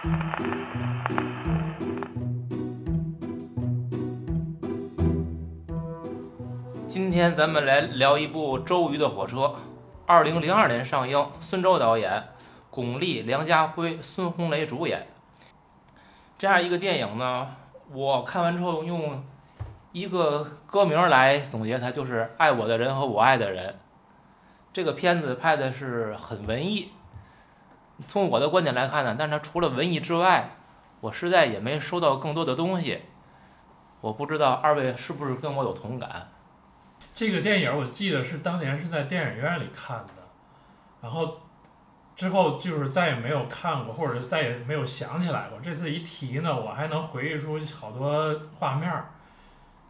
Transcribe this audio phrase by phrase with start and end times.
[0.00, 0.12] 今
[7.10, 9.38] 天咱们来聊一部《周瑜的火车》，
[10.06, 12.28] 二零零二年上映，孙周导演，
[12.70, 15.08] 巩俐、梁家辉、孙红雷主演。
[16.38, 17.56] 这样一个电影呢，
[17.92, 19.24] 我看完之后用
[19.90, 23.70] 一个歌名来总结它，就是《爱我的人和我爱的人》。
[24.72, 26.92] 这个片子拍的是很文艺，
[28.06, 30.50] 从我的观点来看呢，但是它除了文艺之外，
[31.00, 33.02] 我实在也没收到更多的东西。
[34.00, 36.28] 我不知道二位是不是跟我有同感？
[37.14, 40.12] 这个电影我记得是当年是在电影院里看的，
[41.02, 41.36] 然后
[42.14, 45.58] 之后就是再也没有看过，或者是再也没有想起来过。
[45.60, 49.10] 这次一提呢，我还能回忆出好多画面儿。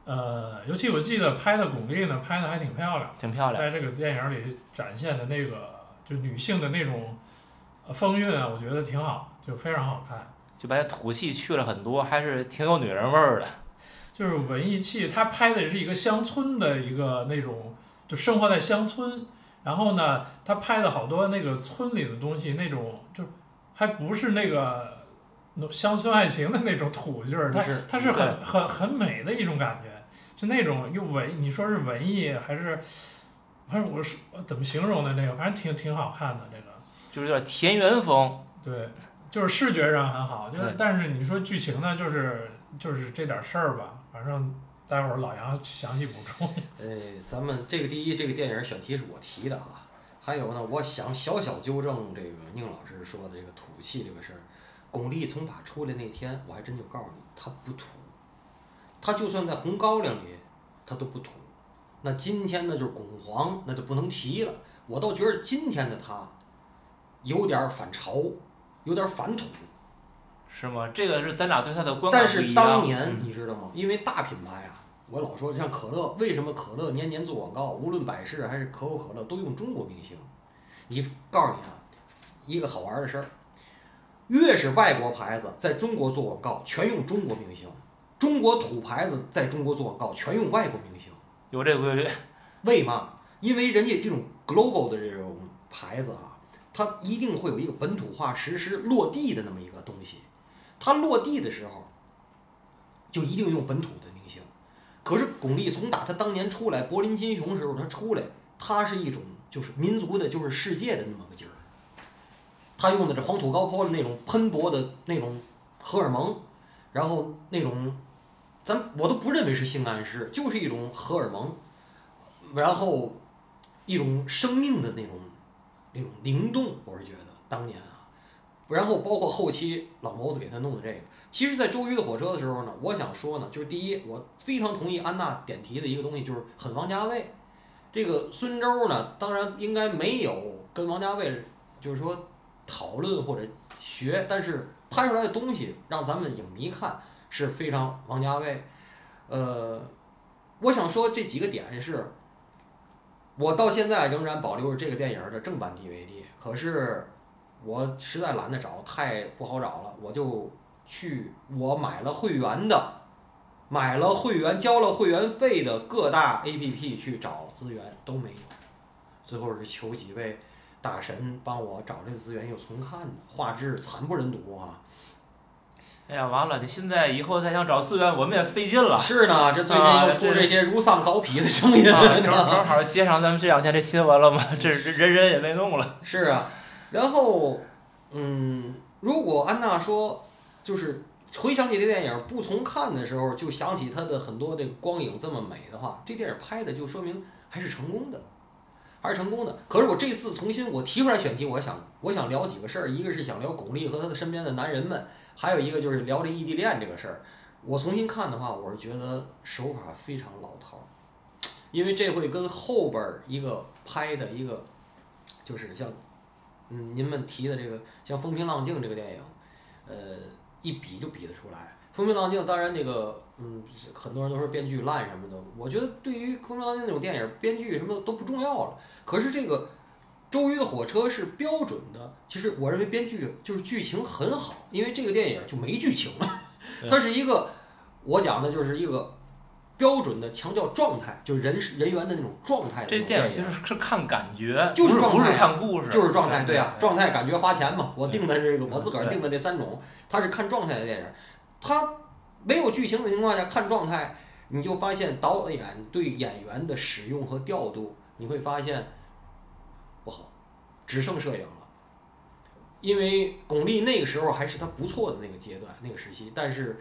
[0.06, 3.62] 呃，尤其我记得拍的巩俐呢，拍的还挺漂亮，挺漂亮。
[3.62, 7.18] 在这个电影里展现的那个就女性的那种
[7.92, 10.30] 风韵啊，我觉得挺好，就非常好看。
[10.59, 13.46] 就把土气去了很多，还是挺有女人味儿的。
[14.12, 17.74] 就是文艺气，他拍的是一个乡村的一个那种，
[18.07, 19.27] 就生活在乡村。
[19.65, 23.23] 然后呢，他拍的好多那个村里的东西，那种就
[23.74, 25.05] 还不是那个
[25.71, 29.90] 乡村爱情的那种土劲儿，它它是很很很美的一种感觉，
[30.34, 32.79] 就那种又文，你说是文艺还是，
[33.68, 36.68] 反正我是怎么形容的这个，反正挺挺好看的这个，
[37.10, 38.38] 就是有点田园风。
[38.62, 38.88] 对，
[39.30, 43.95] 就是视觉上很好，就是但是你说剧情呢，就是就是这点事儿吧。
[44.12, 44.54] 反正
[44.87, 46.48] 待会儿老杨详细补充。
[46.78, 46.87] 呃，
[47.26, 49.87] 咱们这个第一，这个电影选题是我提的啊。
[50.20, 54.40] 还有呢，我想小小纠正这个宁老师说的这个土气这个事儿。
[54.90, 57.87] 巩俐从打出来那天，我还真就告诉你，她不土。
[59.00, 60.34] 她就算在红高粱里，
[60.84, 61.30] 她都不土。
[62.02, 64.53] 那今天呢，就是巩皇，那就不能提了。
[64.87, 66.28] 我倒觉得今天的他，
[67.22, 68.22] 有点反潮，
[68.84, 69.47] 有点反土。
[70.49, 70.88] 是吗？
[70.94, 73.71] 这个是咱俩对他的观感但是当年你知道吗？
[73.75, 74.81] 因为大品牌啊，
[75.11, 77.73] 我老说像可乐，为什么可乐年年做广告？
[77.73, 80.17] 无论百事还是可口可乐，都用中国明星。
[80.89, 81.75] 你告诉你啊，
[82.47, 83.25] 一个好玩的事儿，
[84.28, 87.69] 越是外国牌子在中国做广告，全用中国明星；
[88.19, 91.12] 中国土牌子在中国做广告，全用外国明星。
[91.51, 92.09] 有这规律？
[92.65, 93.11] 为嘛？
[93.41, 95.37] 因为人家这种 global 的这种
[95.71, 96.28] 牌子啊，
[96.73, 100.19] 它一定会有一个本土化实施落地的那么一个东西。
[100.81, 101.89] 他落地的时候，
[103.11, 104.41] 就一定用本土的明星。
[105.03, 108.23] 可是巩俐从打他当年出来柏林金熊时候，他出来，
[108.59, 111.51] 他是一种就是民族的，就是世界的那么个劲儿。
[112.77, 115.41] 他用的这黄土高坡的那种喷薄的那种
[115.83, 116.41] 荷尔蒙，
[116.93, 117.97] 然后那种，
[118.62, 121.57] 咱我都不认为是性暗示，就是一种荷尔蒙，
[122.55, 123.17] 然后
[123.84, 125.19] 一种生命的那种
[125.93, 127.19] 那种灵动，我是觉得
[127.49, 127.84] 当年啊。
[128.69, 131.00] 然后包括后期老谋子给他弄的这个，
[131.31, 137.32] 其实，在周瑜的火车的时候呢，我想说呢，就是第一，我非常同意安娜点题的一个东西，就是很王家卫。
[137.91, 141.43] 这个孙周呢，当然应该没有跟王家卫
[141.81, 142.28] 就是说
[142.66, 143.48] 讨论或者
[143.81, 147.00] 学，但是拍出来的东西让咱们影迷看
[147.31, 148.62] 是非常王家卫。
[149.28, 149.81] 呃，
[150.60, 152.12] 我想说这几个点是，
[153.38, 157.06] 我到现在仍然保留着这个电影的正版 DVD，可是。
[157.65, 160.49] 我实在懒得找，太不好找了，我就
[160.87, 162.93] 去我买了会员的，
[163.69, 168.38] 买了会员交了会员费的各大 APP 去找资源都没有，
[169.25, 170.38] 最后是求几位
[170.81, 174.81] 大神帮我找这个资源又重看的，画质惨不忍睹啊！
[176.11, 176.59] 哎呀，完了！
[176.59, 178.99] 你现在以后再想找资源，我们也费劲了。
[178.99, 182.33] 是呢，这最近又出这些如丧搞妣的声音， 正正
[182.65, 185.97] 好接上咱们这两天这新闻了嘛，这人人也被弄了。
[186.03, 186.51] 是啊。
[186.93, 187.61] 然后，
[188.13, 190.25] 嗯，如果安娜说，
[190.65, 191.03] 就是
[191.37, 198.19] 回想起这电影不从看的时候，就想起它的很多这个光影这么美的话，这电影拍的就说明还是成功的，
[199.09, 199.59] 还是成功的。
[199.69, 207.22] 可是我这次重新我提出来选题，我想我想聊几个事儿，一个是想聊巩俐和她的身边的男人们，还有一个就是聊这异地恋这个事儿。
[207.65, 210.78] 我重新看的话，我是觉得手法非常老套，
[211.72, 214.63] 因为这会跟后边一个拍的一个，
[215.43, 215.91] 就是像。
[216.71, 219.22] 嗯，您们提的这个像《风平浪静》这个电影，
[219.87, 219.95] 呃，
[220.61, 221.59] 一比就比得出来。
[221.98, 223.60] 《风平浪静》当然那个，嗯，
[223.92, 225.36] 很多人都说编剧烂什么的。
[225.56, 228.78] 我觉得对于《风平浪静》那种电影，编剧什么都不重要了。
[229.04, 229.59] 可是这个
[230.30, 236.41] 《周瑜的火车》是标准的，其实我认为编剧就是剧情很好，因为这个电影就没剧情了。
[236.89, 237.50] 它是一个，
[238.04, 239.12] 我讲的就是一个
[239.77, 247.92] 标准的强调状态，就是人人员的那种状态的这种电电影其实是看感觉，就是不是看故事，就是状态，对对啊，状态感觉花钱嘛。
[247.97, 251.04] 我定的这个，我自个儿定的这三种，它是看状态的电影。
[251.60, 251.95] 他
[252.45, 254.16] 没有剧情的情况下看状态，
[254.49, 258.87] 你就发现导演对演员的使用和调度，你会发现
[260.05, 260.31] 不好，
[260.87, 261.52] 只剩摄影了。
[262.81, 266.78] 因为巩俐那个时候还是他不错的那个阶段，那个时期，但是，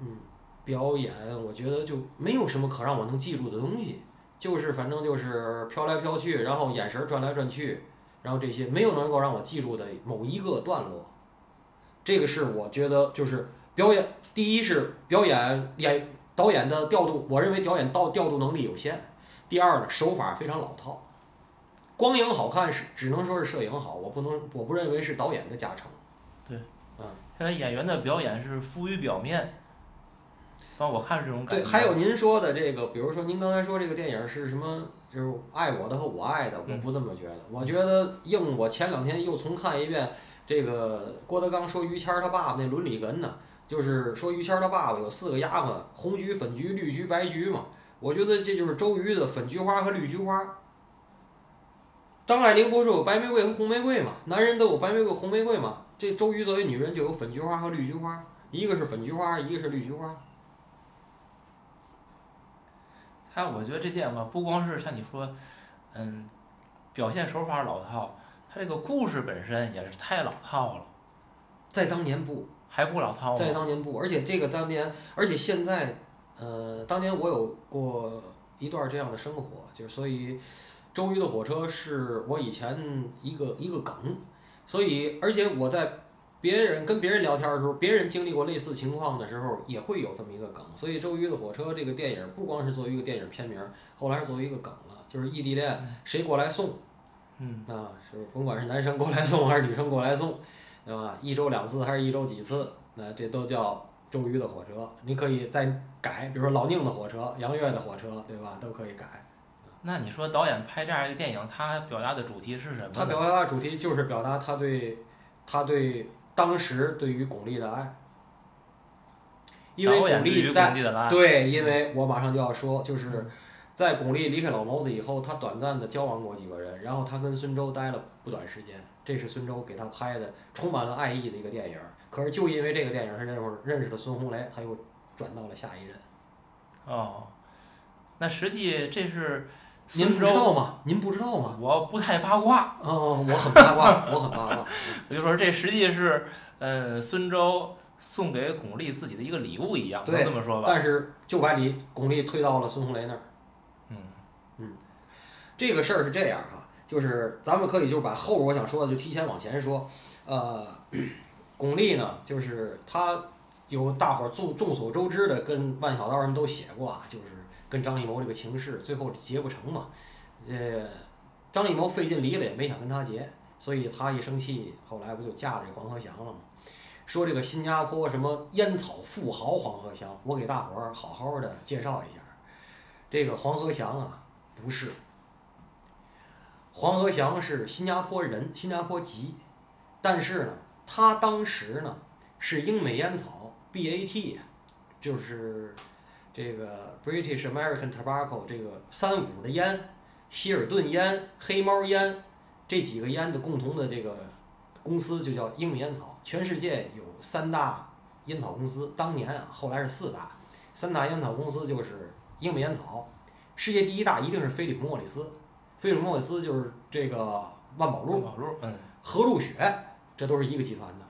[0.00, 0.16] 嗯，
[0.64, 1.12] 表演
[1.44, 4.02] 我觉得就没有什么可让我能记住的东西。
[4.38, 7.80] 就是反正就是飘来飘去，然后眼神转来转去，
[8.22, 11.08] 然后这些没有能够让我记住的某一个段落。
[12.02, 19.02] 这个是我觉得就是表演，第一是表演演导演的调度，我认为导演到调度能力有限。
[19.48, 21.02] 第二呢，手法非常老套，
[21.96, 25.90] 光影好看是只能说是摄影好，我不能我不认为是导演的加成。
[26.48, 26.56] 对，
[26.98, 27.04] 嗯
[27.38, 29.40] 现在演员的表演是浮于表面，
[30.78, 31.68] 反正我看是这种感对，觉。
[31.68, 37.36] 还有您说的这个，比如说您刚才说这个电影是什么，就是爱我的和我爱的，我嗯不这么觉得。
[37.50, 40.08] 我觉得应我前两天又重看一遍
[40.46, 43.36] 这个郭德纲说于谦儿他爸爸那伦理哏呢，
[43.66, 47.66] 就是说于谦儿他爸爸有四个丫鬟，红菊、粉菊、绿菊、白菊嘛。
[48.00, 50.58] 我觉得这就是周瑜的粉菊花和绿菊花。
[52.26, 54.12] 张爱玲不是有白玫瑰和红玫瑰嘛？
[54.26, 55.78] 男人都有白玫瑰、红玫瑰嘛？
[55.98, 60.14] 这周瑜作为女人就有粉菊花和绿菊花，一个是粉菊花，一个是绿菊花。
[63.32, 65.28] 还有，我觉得这电影吧，不光是像你说，
[65.94, 66.28] 嗯，
[66.92, 68.18] 表现手法老套，
[68.52, 70.84] 它这个故事本身也是太老套了，
[71.72, 73.36] 在当年不，还不老套吗？
[73.36, 75.96] 在当年不，而且这个当年，而且现在，
[76.38, 78.22] 呃，当年我有过
[78.58, 79.42] 一段这样的生活，
[79.72, 80.38] 就是所以，
[80.94, 83.94] 周瑜的火车是我以前一个一个梗，
[84.66, 85.90] 所以而且我在
[86.40, 93.58] 别人跟别人聊天的时候，别人经历过类似情况的时候，也会有这么一个梗，所以周瑜的火车这个电影不光是作为一个电影片名，
[93.96, 96.74] 后来是作为一个梗了，就是异地恋谁过来送，
[97.38, 100.38] 嗯，啊，是甭管是男生过来送还是女生过来送，
[100.84, 101.16] 对吧？
[101.20, 104.88] 一周两次还是一周几次，那这都叫周瑜的火车。
[105.02, 105.64] 你可以再
[106.00, 108.58] 改，比如说老宁的火车、杨越的火车，对吧？
[108.60, 109.06] 都可以改。
[109.82, 112.90] 那你说导演拍这样一个电影，他表达的主题是什么？
[112.94, 114.98] 他表达的主题就是表达他对
[115.46, 117.94] 他对当时对于巩俐的爱，
[119.74, 123.26] 因为巩俐在对，因为我马上就要说，就是
[123.74, 128.74] 在巩俐离开老谋子以后，他短暂的交往过几个人，然后他跟孙周待了不短时间，
[129.04, 131.78] 这是孙周给他拍的充满了爱意的一个电影。
[132.10, 134.76] 可是就因为这个电影，他认识认识了孙红雷，他又
[135.16, 135.96] 转到了下一任。
[136.84, 137.26] 哦，
[138.18, 139.48] 那实际这是
[139.94, 140.74] 您不，知道吗？
[140.84, 141.56] 您不知道吗？
[141.58, 144.64] 我不太八卦，哦，我很八卦，我很八卦。
[145.08, 146.26] 我就说这实际是，
[146.58, 150.64] 呃，孙周送给巩俐自己的一个礼物一样，能对这么说吧？
[150.66, 153.20] 但是就把李巩俐推到了孙红雷那儿。
[153.88, 153.96] 嗯。
[154.58, 154.72] 嗯，
[155.56, 159.90] 这个事儿是这样哈，就是咱们可以就把后边我想说的就提前往前说，
[160.26, 160.66] 呃，
[161.56, 163.18] 巩俐呢，就是她
[163.68, 167.24] 有大伙儿众众所周知的，跟万小刀什么都写过啊，就是
[167.68, 169.86] 跟张艺谋这个情事，最后结不成嘛，
[170.46, 170.86] 呃，
[171.50, 173.28] 张艺谋费劲离了也没想跟他结，
[173.58, 176.34] 所以他一生气，后来不就嫁了这黄鹤翔了吗？
[177.06, 182.21] 说这个新加坡什么烟草富豪黄鹤翔，我给大伙儿好好的介绍一下，
[183.12, 184.24] 这个黄鹤翔啊，
[184.56, 184.90] 不是。
[186.72, 189.34] 黄鹤翔是新加坡人，新加坡籍，
[190.00, 190.52] 但是呢，
[190.86, 191.94] 他当时呢
[192.38, 194.38] 是英美烟草 BAT，
[194.98, 195.74] 就是
[196.32, 199.90] 这个 British American Tobacco 这个三五的烟，
[200.30, 202.24] 希尔顿烟、黑猫烟
[202.66, 204.16] 这几个烟的共同的这个
[204.82, 206.18] 公司就叫英美烟草。
[206.24, 207.92] 全世界有三大
[208.24, 210.32] 烟草公司，当年啊，后来是四大，
[210.72, 212.10] 三大烟草公司就是
[212.42, 213.06] 英美烟草，
[213.54, 215.24] 世界第一大一定是菲利普莫里斯。
[215.78, 219.54] 菲利普莫里斯就是这个万宝路、宝路，嗯，和路雪，
[220.16, 221.06] 这都是一个集团的。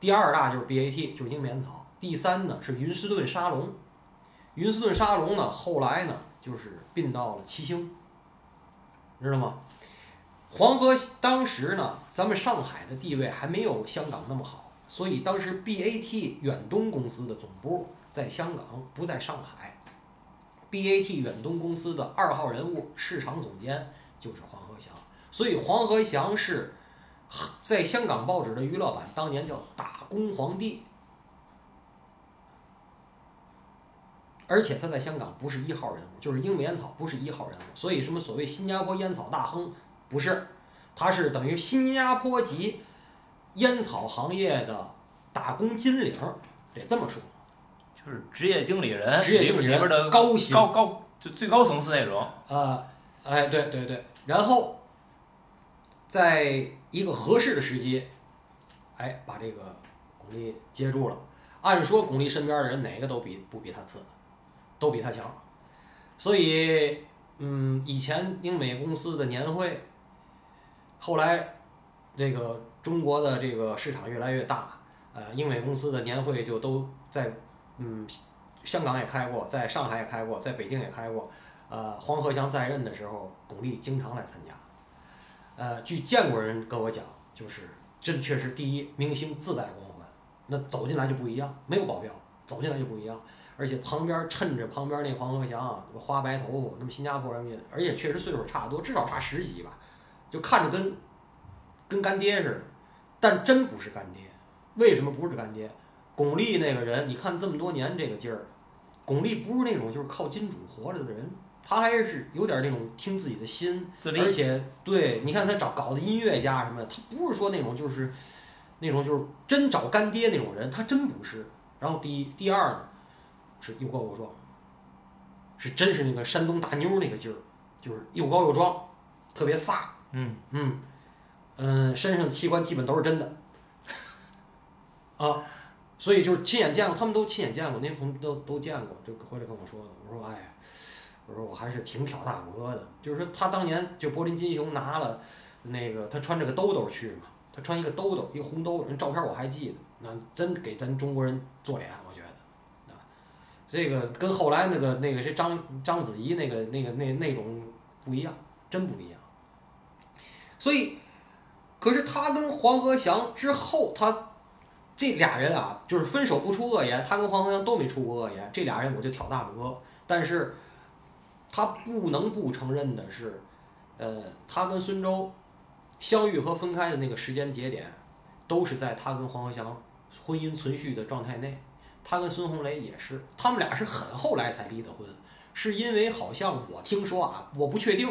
[0.00, 1.86] 第二大就是 BAT，就是英美烟草。
[2.00, 3.72] 第三呢是云斯顿沙龙，
[4.56, 7.94] 云斯顿沙龙呢后来呢就是并到了七星，
[9.22, 9.60] 知道吗？
[10.50, 19.78] 黄河当时呢，咱们上海的地位还没有香港那么好，所以当时 BAT 远东公司的总部在香港，不在上海。
[20.72, 24.90] BAT 远东公司的二号人物市场总监就是黄鹤翔，
[25.30, 26.72] 所以黄鹤翔是
[27.60, 30.82] 在香港报纸的娱乐版当年叫打工皇帝，
[34.46, 39.70] 而且他在香港不是一号人物，就是英美烟草不是一号人物，所以什么所谓新加坡烟草大亨
[40.08, 40.48] 不是，
[40.96, 42.80] 他是等于新加坡籍
[43.54, 44.90] 烟草行业的
[45.34, 46.14] 打工金领，
[46.72, 47.22] 得这么说。
[48.04, 52.20] 就是职业经理人，职业经理人里边的高薪高高就最高层次那种。
[52.48, 52.84] 啊，
[53.22, 54.80] 哎，对对对，然后
[56.08, 58.06] 在一个合适的时机，
[58.96, 59.76] 哎，把这个
[60.18, 61.16] 巩俐接住了。
[61.60, 64.00] 按说巩俐身边的人哪个都比不比他次，
[64.80, 65.32] 都比他强，
[66.18, 67.04] 所以
[67.38, 69.80] 嗯，以前英美公司的年会，
[70.98, 71.56] 后来
[72.16, 74.72] 这个中国的这个市场越来越大，
[75.14, 77.32] 呃，英美公司的年会就都在
[77.84, 78.06] 嗯
[78.62, 81.28] 香港也开过，在上海也开过，在北京也开过。
[81.68, 84.52] 呃，黄鹤祥在任的时候，巩俐经常来参加。
[85.56, 87.02] 呃，据见过人跟我讲，
[87.34, 87.68] 就是
[88.00, 90.06] 这确实第一，明星自带光环，
[90.46, 92.12] 那走进来就不一样，没有保镖，
[92.46, 93.20] 走进来就不一样。
[93.56, 99.76] 而且旁边衬着旁边那黄鹤祥，花白头发，那么新加坡人民，而且确实岁数差不多，至少差十几吧，
[100.30, 100.96] 就看着跟
[101.88, 102.60] 跟干爹似的，
[103.18, 104.22] 但真不是干爹。
[104.76, 105.70] 为什么不是干爹？
[106.14, 108.46] 巩俐那个人，你看这么多年这个劲儿，
[109.04, 111.30] 巩俐不是那种就是靠金主活着的人。
[111.64, 113.88] 他还是有点那种听自己的心，
[114.18, 118.12] 而且对，你看他找搞的音乐家什么的，他不是说那种就是
[118.80, 121.46] 那种就是真找干爹那种人，他真不是。
[121.78, 122.88] 然后第一，第二呢，
[123.60, 124.28] 是又高又壮，
[125.56, 127.36] 是真是那个山东大妞那个劲儿，
[127.80, 128.84] 就是又高又壮，
[129.32, 129.76] 特别飒，
[130.10, 130.80] 嗯嗯
[131.58, 133.36] 嗯，身上的器官基本都是真的，
[135.16, 135.44] 啊，
[136.02, 139.78] 所以就是亲眼见过，他们都亲眼见过，那些朋友都都见过，就回来跟我说，
[140.08, 140.48] 我说哎。
[141.24, 145.20] 我说我还是挺挑大拇哥的，就是说他当年就柏林金熊拿了
[145.62, 152.98] 那个他穿着个兜兜去嘛，他穿一个兜兜，一个红兜，人照片我还记得，那真给咱中国人做脸，我觉得啊，
[153.68, 157.62] 这个跟后来那个那个谁章章子怡那个那个那那种
[158.04, 158.34] 不一样，
[158.68, 159.20] 真不一样。
[160.58, 160.98] 所以，
[161.78, 164.31] 可是他跟黄鹤祥之后，他
[165.02, 170.54] 这俩人啊，就是分手不出恶言，他跟黄鹤翔都没出过恶言，这俩人我就挑大拇哥，但是。
[171.54, 173.38] 他不能不承认的是，
[173.98, 175.30] 呃，他跟孙周
[176.00, 177.92] 相遇和分开的那个时间节点，
[178.48, 179.76] 都是在他跟黄鹤祥
[180.24, 181.60] 婚姻存续的状态内。
[182.02, 185.06] 他跟孙红雷也是，他们俩是很后来才离的婚，
[185.52, 188.08] 是因为好像我听说啊，我不确定，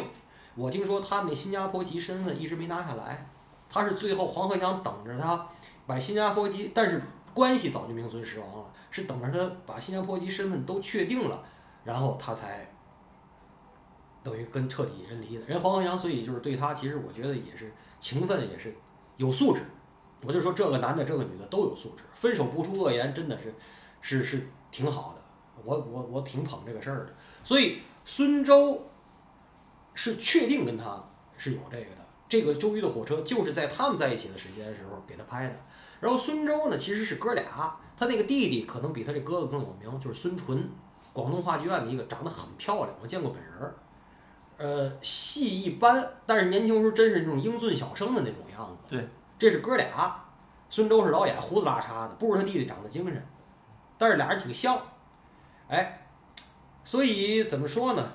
[0.54, 3.26] 我听说他那新加坡籍身份一直没拿下来，
[3.68, 5.48] 他是最后黄鹤祥等着他
[5.86, 7.02] 把新加坡籍，但是
[7.34, 11.42] 关系早就名存实亡了，是等着他把新加坡籍身份都确定了，
[11.84, 12.68] 然后他才。
[14.24, 18.72] 等于跟彻底人离的人黄鹤祥，所以就是对他，其实我觉得也是情分，也是
[19.16, 19.62] 有素质。
[20.22, 23.52] 我就说这个男的，这个女的都有素质，分手不出恶言，真的是
[24.00, 25.22] 是是挺好的。
[25.64, 27.12] 我我我挺捧这个事儿的。
[27.42, 28.86] 所以孙周
[29.92, 31.04] 是确定跟他
[31.36, 32.06] 是有这个的。
[32.28, 35.56] 这个周瑜的火车就是在他们在一起的时间的时候给他拍的。
[36.02, 37.44] 然后孙周呢，其实是哥俩，
[37.96, 40.68] 他那个弟弟可能比他这哥哥更有名，就是孙淳，
[41.12, 43.74] 广东话剧院的一个，长得很漂亮，我见过本人儿。
[44.58, 48.84] 呃，戏一般，但是年轻时候真是那种英俊小生的那种样子。
[48.88, 50.24] 对，这是哥俩，
[50.68, 53.24] 孙周是导演，胡子拉碴的，不如他弟弟长得精神，
[53.96, 54.82] 但是俩人挺像。
[55.68, 56.08] 哎，
[56.82, 58.12] 所以怎么说呢？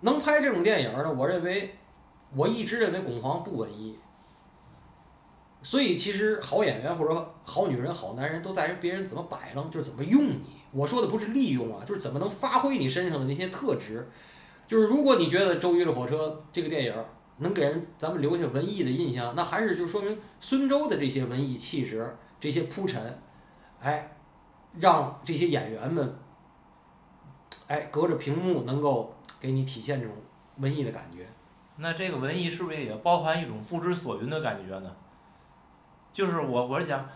[0.00, 1.12] 能拍这种电影呢？
[1.12, 1.78] 我认为，
[2.34, 3.98] 我一直认为巩皇不文艺。
[5.62, 10.40] 所以其实好演员或者好女人、好男人都在于别人怎么摆弄，就是怎么用你。
[10.70, 14.08] 我说的不是利用啊，就是怎么能发挥你身上的那些特质。
[14.66, 16.94] 就是如果你觉得《周瑜的火车》这个电影
[17.38, 23.18] 能给人咱们留下文艺的印象，那还是就说明孙周的这些文艺气质、这些铺陈，
[23.80, 24.16] 哎，
[24.78, 26.14] 让这些演员们，
[27.68, 30.14] 哎，隔着屏幕能够给你体现这种
[30.58, 31.26] 文艺的感觉。
[31.76, 34.90] 那这个文艺是不是也包含一种不知所云的感觉呢？
[36.16, 37.06] 就是我我是讲，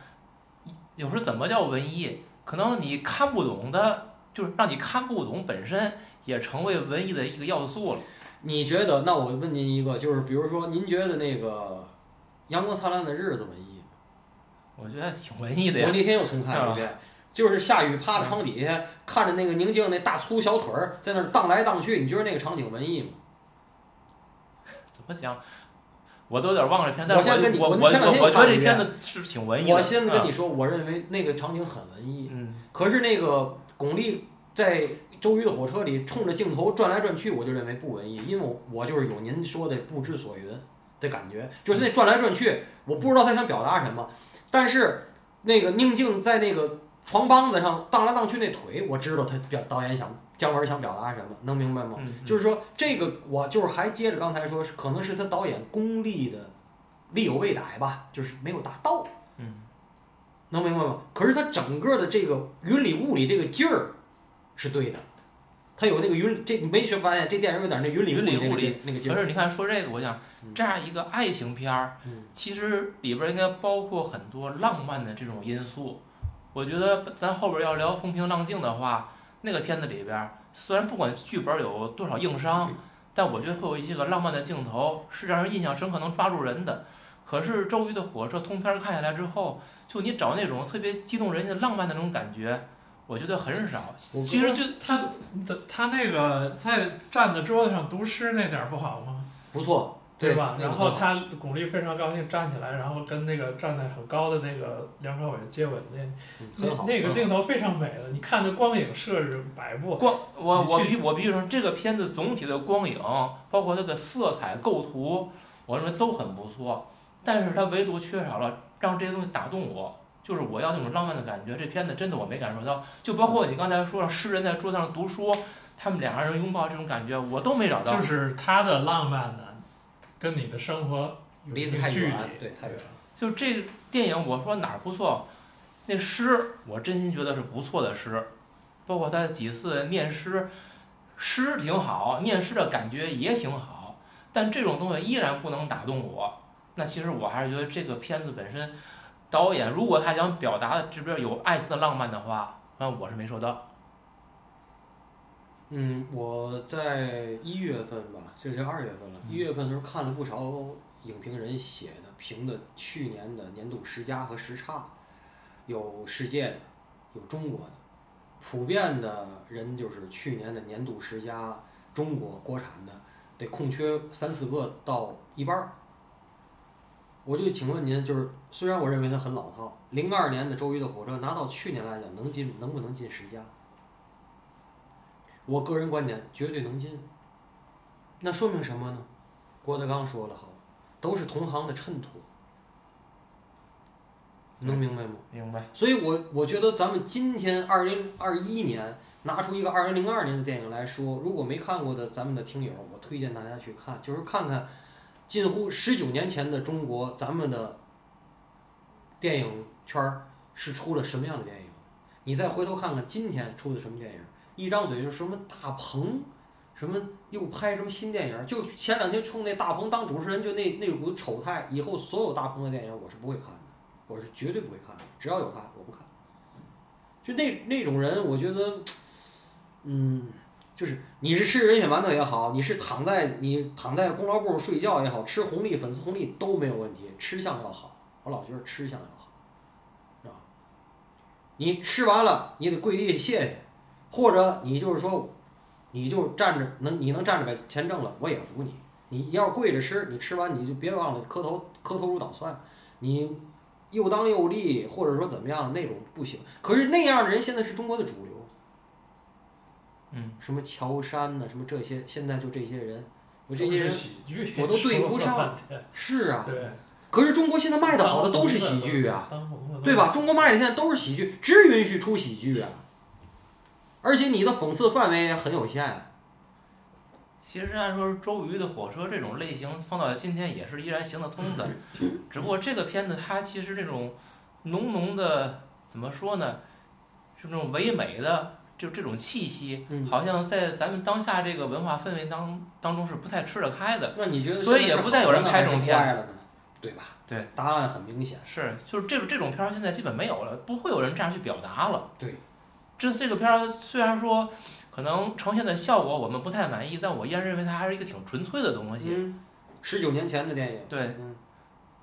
[0.97, 2.21] 有时候怎么叫文艺？
[2.45, 5.91] 可能你看不懂的，就是让你看不懂本身。
[6.27, 8.01] 也成为文艺的一个要素了。
[8.43, 9.01] 你觉得？
[9.07, 11.83] 那我问您一个，就是比如说，您觉得那个
[12.53, 13.87] 《阳光灿烂的日子》文艺吗？
[14.77, 15.87] 我觉得挺文艺的呀。
[15.89, 16.99] 我那天又重看了一遍，
[17.33, 23.09] 就是下雨趴在窗底下，看着那个宁静那大粗小腿儿在那儿荡来荡去，你觉得那个场景文艺吗？
[24.93, 25.41] 怎么讲？
[26.31, 29.75] 我都有点忘了片，但我先跟你，我我我我觉得这片子是挺文艺的。
[29.75, 32.31] 我先跟你说，我认为那个场景很文艺。
[32.33, 32.55] 嗯。
[32.73, 34.21] 可是那个巩俐
[34.55, 34.89] 在。
[35.21, 40.47] 周瑜的火车里冲着镜头转来转去，我就认为不文艺，因为我我就是有您说的不知所云
[40.99, 44.09] 的感觉，就是那转来转去，我不知道他想表达什么。
[44.51, 45.09] 但是
[45.43, 51.99] 那个宁静在那个床帮子上荡来荡去那腿，我知道他表导演想姜文想表达什么，能明白吗？
[52.25, 56.51] 就是说这个我就是还接着刚才说，可能是他导演功力的
[57.13, 59.05] 力有未逮吧，就是没有达到。
[59.39, 59.55] 嗯，
[60.51, 60.99] 能明白吗？
[61.13, 63.91] 可是他整个的这个云里雾里这个劲儿
[64.55, 64.99] 是对的，
[65.77, 68.15] 他有那个云，这你没去发现这电影有点那云里
[68.49, 69.15] 雾里那个劲儿。
[69.15, 76.01] 可是你看说这个，我想嗯这样一个爱情片儿，嗯其实里边应该包括很多浪漫的这种因素。
[76.53, 79.09] 我觉得咱后边儿要聊风平浪静的话，
[79.43, 82.71] 那个片子里边儿虽然不管剧本儿有多少硬伤，
[83.15, 86.85] 但我觉得会有一些个浪漫的镜头是让人印象深刻、能抓住人的。
[87.25, 92.67] 可是周瑜的火车通篇儿看下来之后，就你找那种特别激动人心的浪漫的那种感觉，
[93.07, 93.95] 我觉得很少。
[93.97, 94.99] 其实就他
[95.47, 99.25] 他他那个在站在桌子上读诗那点儿不好吗？
[99.53, 100.57] 不错，对吧？
[100.61, 105.99] 然后他巩俐非常高兴站起来，然后跟那个站在很高的那个梁朝伟接吻那
[106.41, 113.01] 嗯那那个镜头非常美的，你看那光影设置摆布，光我我必我必须说，这个片子总体的光影，
[113.51, 115.31] 包括它的色彩构图，
[115.65, 116.91] 我认为都很不错。
[117.25, 121.57] 但是它唯独缺少了让这些东西打动我，就是我要那种浪漫的感觉。
[121.57, 125.35] 这片子真的我没感受到，就包括你刚才说让诗人在桌子上读书，
[125.79, 127.95] 他们两个人拥抱这种感觉，我都没找到。
[127.95, 129.45] 就是他的浪漫呢，
[130.21, 132.83] 跟你的生活离得太远，，对，太远了。
[133.17, 135.27] 就这个电影，我说哪儿不错？
[135.87, 138.29] 那诗我真心觉得是不错的诗，
[138.87, 140.49] 包括他几次念诗，
[141.17, 143.97] 诗挺好，念诗的感觉也挺好，
[144.33, 146.39] 但这种东西依然不能打动我。
[146.75, 148.73] 那其实我还是觉得这个片子本身，
[149.31, 153.70] 导演如果他想表达的这边有爱情的浪漫的话，那我是没收到。
[155.73, 159.21] 嗯，我在一月份吧，这是二月份了。
[159.29, 160.53] 一月份的时候看了不少
[161.05, 164.85] 影评人写的评的去年的年度十佳和十差，
[165.67, 166.57] 有世界的，
[167.15, 167.73] 有中国的，
[168.41, 171.57] 普遍的人就是去年的年度十佳
[171.95, 172.93] 中国国产的
[173.39, 175.73] 得空缺三四个到一半儿。
[177.25, 183.41] 我就请问您，就是虽然我认为它很老套，零二年的周瑜的火车拿到去年来讲，能进能不能进十佳？
[185.51, 186.97] 我个人观点，绝对能进。
[188.21, 188.99] 那说明什么呢？
[189.65, 190.49] 郭德纲说了好，
[191.01, 192.13] 都是同行的衬托，
[194.61, 195.17] 能明白吗？
[195.33, 195.69] 明白？
[195.73, 204.69] 所以我我觉得咱们今天二零二一年拿出一个二零零二年的电影来说，如果没看过的咱们的听友，我推荐大家去看，就是看看
[205.27, 207.77] 近乎十九年前的中国，咱们的
[209.19, 211.67] 电影圈儿是出了什么样的电影，
[212.23, 214.21] 你再回头看看今天出的什么电影，
[214.65, 216.23] 一张嘴就什么大鹏。
[216.73, 218.47] 什么又拍什么新电影？
[218.47, 223.61] 就前两天冲那大鹏当主持人，就那那股丑态，以后所有大鹏的电影我是不会看的，
[224.07, 226.01] 我是绝对不会看的，只要有他我不看。
[227.23, 228.79] 就那那种人，我觉得，
[229.83, 230.33] 嗯，
[230.75, 239.31] 就是你是吃人血馒头也好，你是躺在你躺在功劳簿上睡觉也好，吃红利粉丝红利都没有问题，吃相要好，我老觉得吃相要好，
[240.23, 240.35] 是吧？
[241.59, 243.65] 你吃完了，你得跪地谢谢，
[244.11, 245.29] 或者你就是说，
[245.93, 248.75] 你就站着能你能站着把钱挣了，我也服你。
[249.09, 252.61] 你要是跪着吃，你吃完你就别忘了磕头磕头如捣蒜，
[253.01, 253.37] 你
[253.91, 256.39] 又当又立，或者说怎么样那种不行。
[256.63, 258.47] 可是那样的人现在是中国的主流，
[260.13, 263.05] 嗯，什么乔杉呐、什么这些，现在就这些人，
[263.49, 263.93] 我这些人，
[264.59, 265.57] 我都对不上
[265.93, 266.45] 是啊。
[266.47, 266.71] 对，
[267.11, 269.29] 可是中国现在卖的好的都是喜剧啊，
[269.83, 270.13] 对吧？
[270.13, 272.69] 中国卖的现在都是喜剧，只允许出喜剧啊，
[274.03, 276.07] 而且你的讽刺范围也很有限。
[277.43, 281.69] 其实按说周瑜的火车这种类型放到今天也是依然行得通的，
[282.31, 284.15] 只不过这个片子它其实这种
[284.65, 286.59] 浓浓的怎么说呢，
[287.41, 294.15] 是那种唯美的就这种气息，嗯好像在咱们当下这个文化氛围当当中是不太吃得开的。
[294.17, 296.29] 那你觉得所以也不再有人拍这种片了呢？
[296.81, 297.03] 对吧？
[297.27, 298.39] 对，答案很明显。
[298.45, 302.09] 是，就是这种这种片儿现在基本没有了，不会有人这样去表达了。
[302.19, 302.37] 对，
[303.01, 304.47] 这这个片儿虽然说
[304.91, 309.09] 可能呈现的效果我们不太满意，但我依然认为它还是一个挺纯粹的东西。
[309.11, 309.41] 嗯，
[309.81, 310.81] 十九年前的电影。
[310.87, 311.35] 对，嗯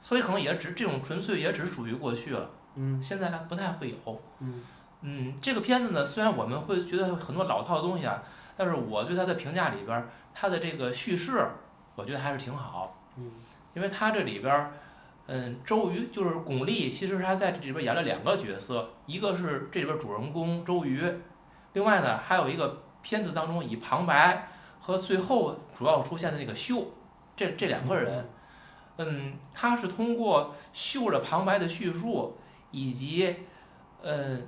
[0.02, 4.22] 所以可能也只这种纯粹也只是属于过去了，嗯现在呢不太会有。
[4.40, 4.64] 嗯
[5.02, 8.24] 嗯，这个片子呢，虽然我们会觉得很多老套的东西啊，
[8.58, 11.48] 但是我对它的评价里边儿，它的这个叙事，
[11.94, 13.00] 我觉得还是挺好。
[13.18, 13.32] 嗯
[13.76, 14.72] 因为它这里边儿，
[15.30, 21.04] 嗯，周瑜就是巩俐，其实他在这里边演了两个角色，一个是这里边主人公周瑜，
[21.74, 24.48] 另外呢还有一个片子当中以旁白
[24.80, 26.94] 和最后主要出现的那个秀，
[27.36, 28.30] 这这两个人，
[28.96, 32.38] 嗯，他是通过秀的旁白的叙述，
[32.72, 33.36] 以及，
[34.02, 34.40] 呃，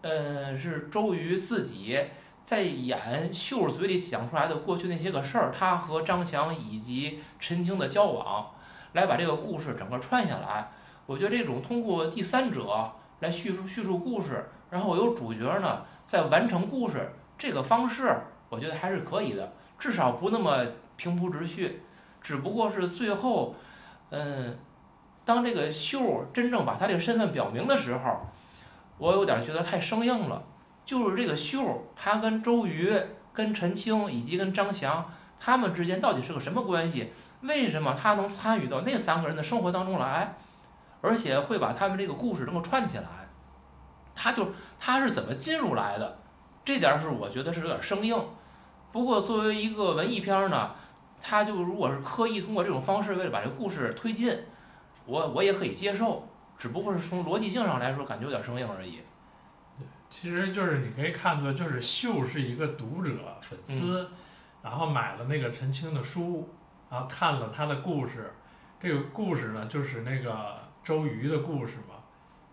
[0.00, 2.00] 呃，是周瑜自己
[2.42, 8.54] 在演秀嘴里讲出来的过去那些个事儿，他和张强以及陈青的交往，
[8.92, 10.70] 来把这个故事整个串下来。
[11.06, 18.16] 我觉得这种通过第三者来叙述叙述故事，然后有主角呢在完成故事，这个方式
[18.48, 21.82] 我觉得还是可以的，至少不那么平铺直叙。
[22.20, 23.56] 只不过是最后，
[24.10, 24.56] 嗯，
[25.24, 28.20] 当这个秀真正把他这个身份表明的时候，
[28.98, 30.44] 我有点觉得太生硬了。
[30.84, 32.92] 就是这个秀，他跟周瑜、
[33.32, 35.10] 跟陈青以及跟张翔
[35.44, 37.12] 他们之间到底是个什么关系？
[37.40, 40.36] 为什么他能参与到那三个人的生活当中来，
[41.00, 43.28] 而且会把他们这个故事能够串起来？
[44.14, 46.20] 他就他是怎么进入来的？
[46.64, 48.16] 这点是我觉得是有点生硬。
[48.92, 50.70] 不过作为一个文艺片呢，
[51.20, 54.38] 他就如果是刻意通过这种方式为了把这个故事推进，
[55.06, 56.28] 我我也可以接受。
[56.56, 59.00] 只不过是从逻辑性上来说，感觉有点生硬而已。
[59.76, 64.08] 对其实就是你可以看作就是秀是一个读者粉丝，
[64.62, 66.48] 然后买了那个陈青的书，
[66.88, 68.32] 然后看了他的故事，
[68.80, 71.96] 这个故事呢就是那个周瑜的故事嘛，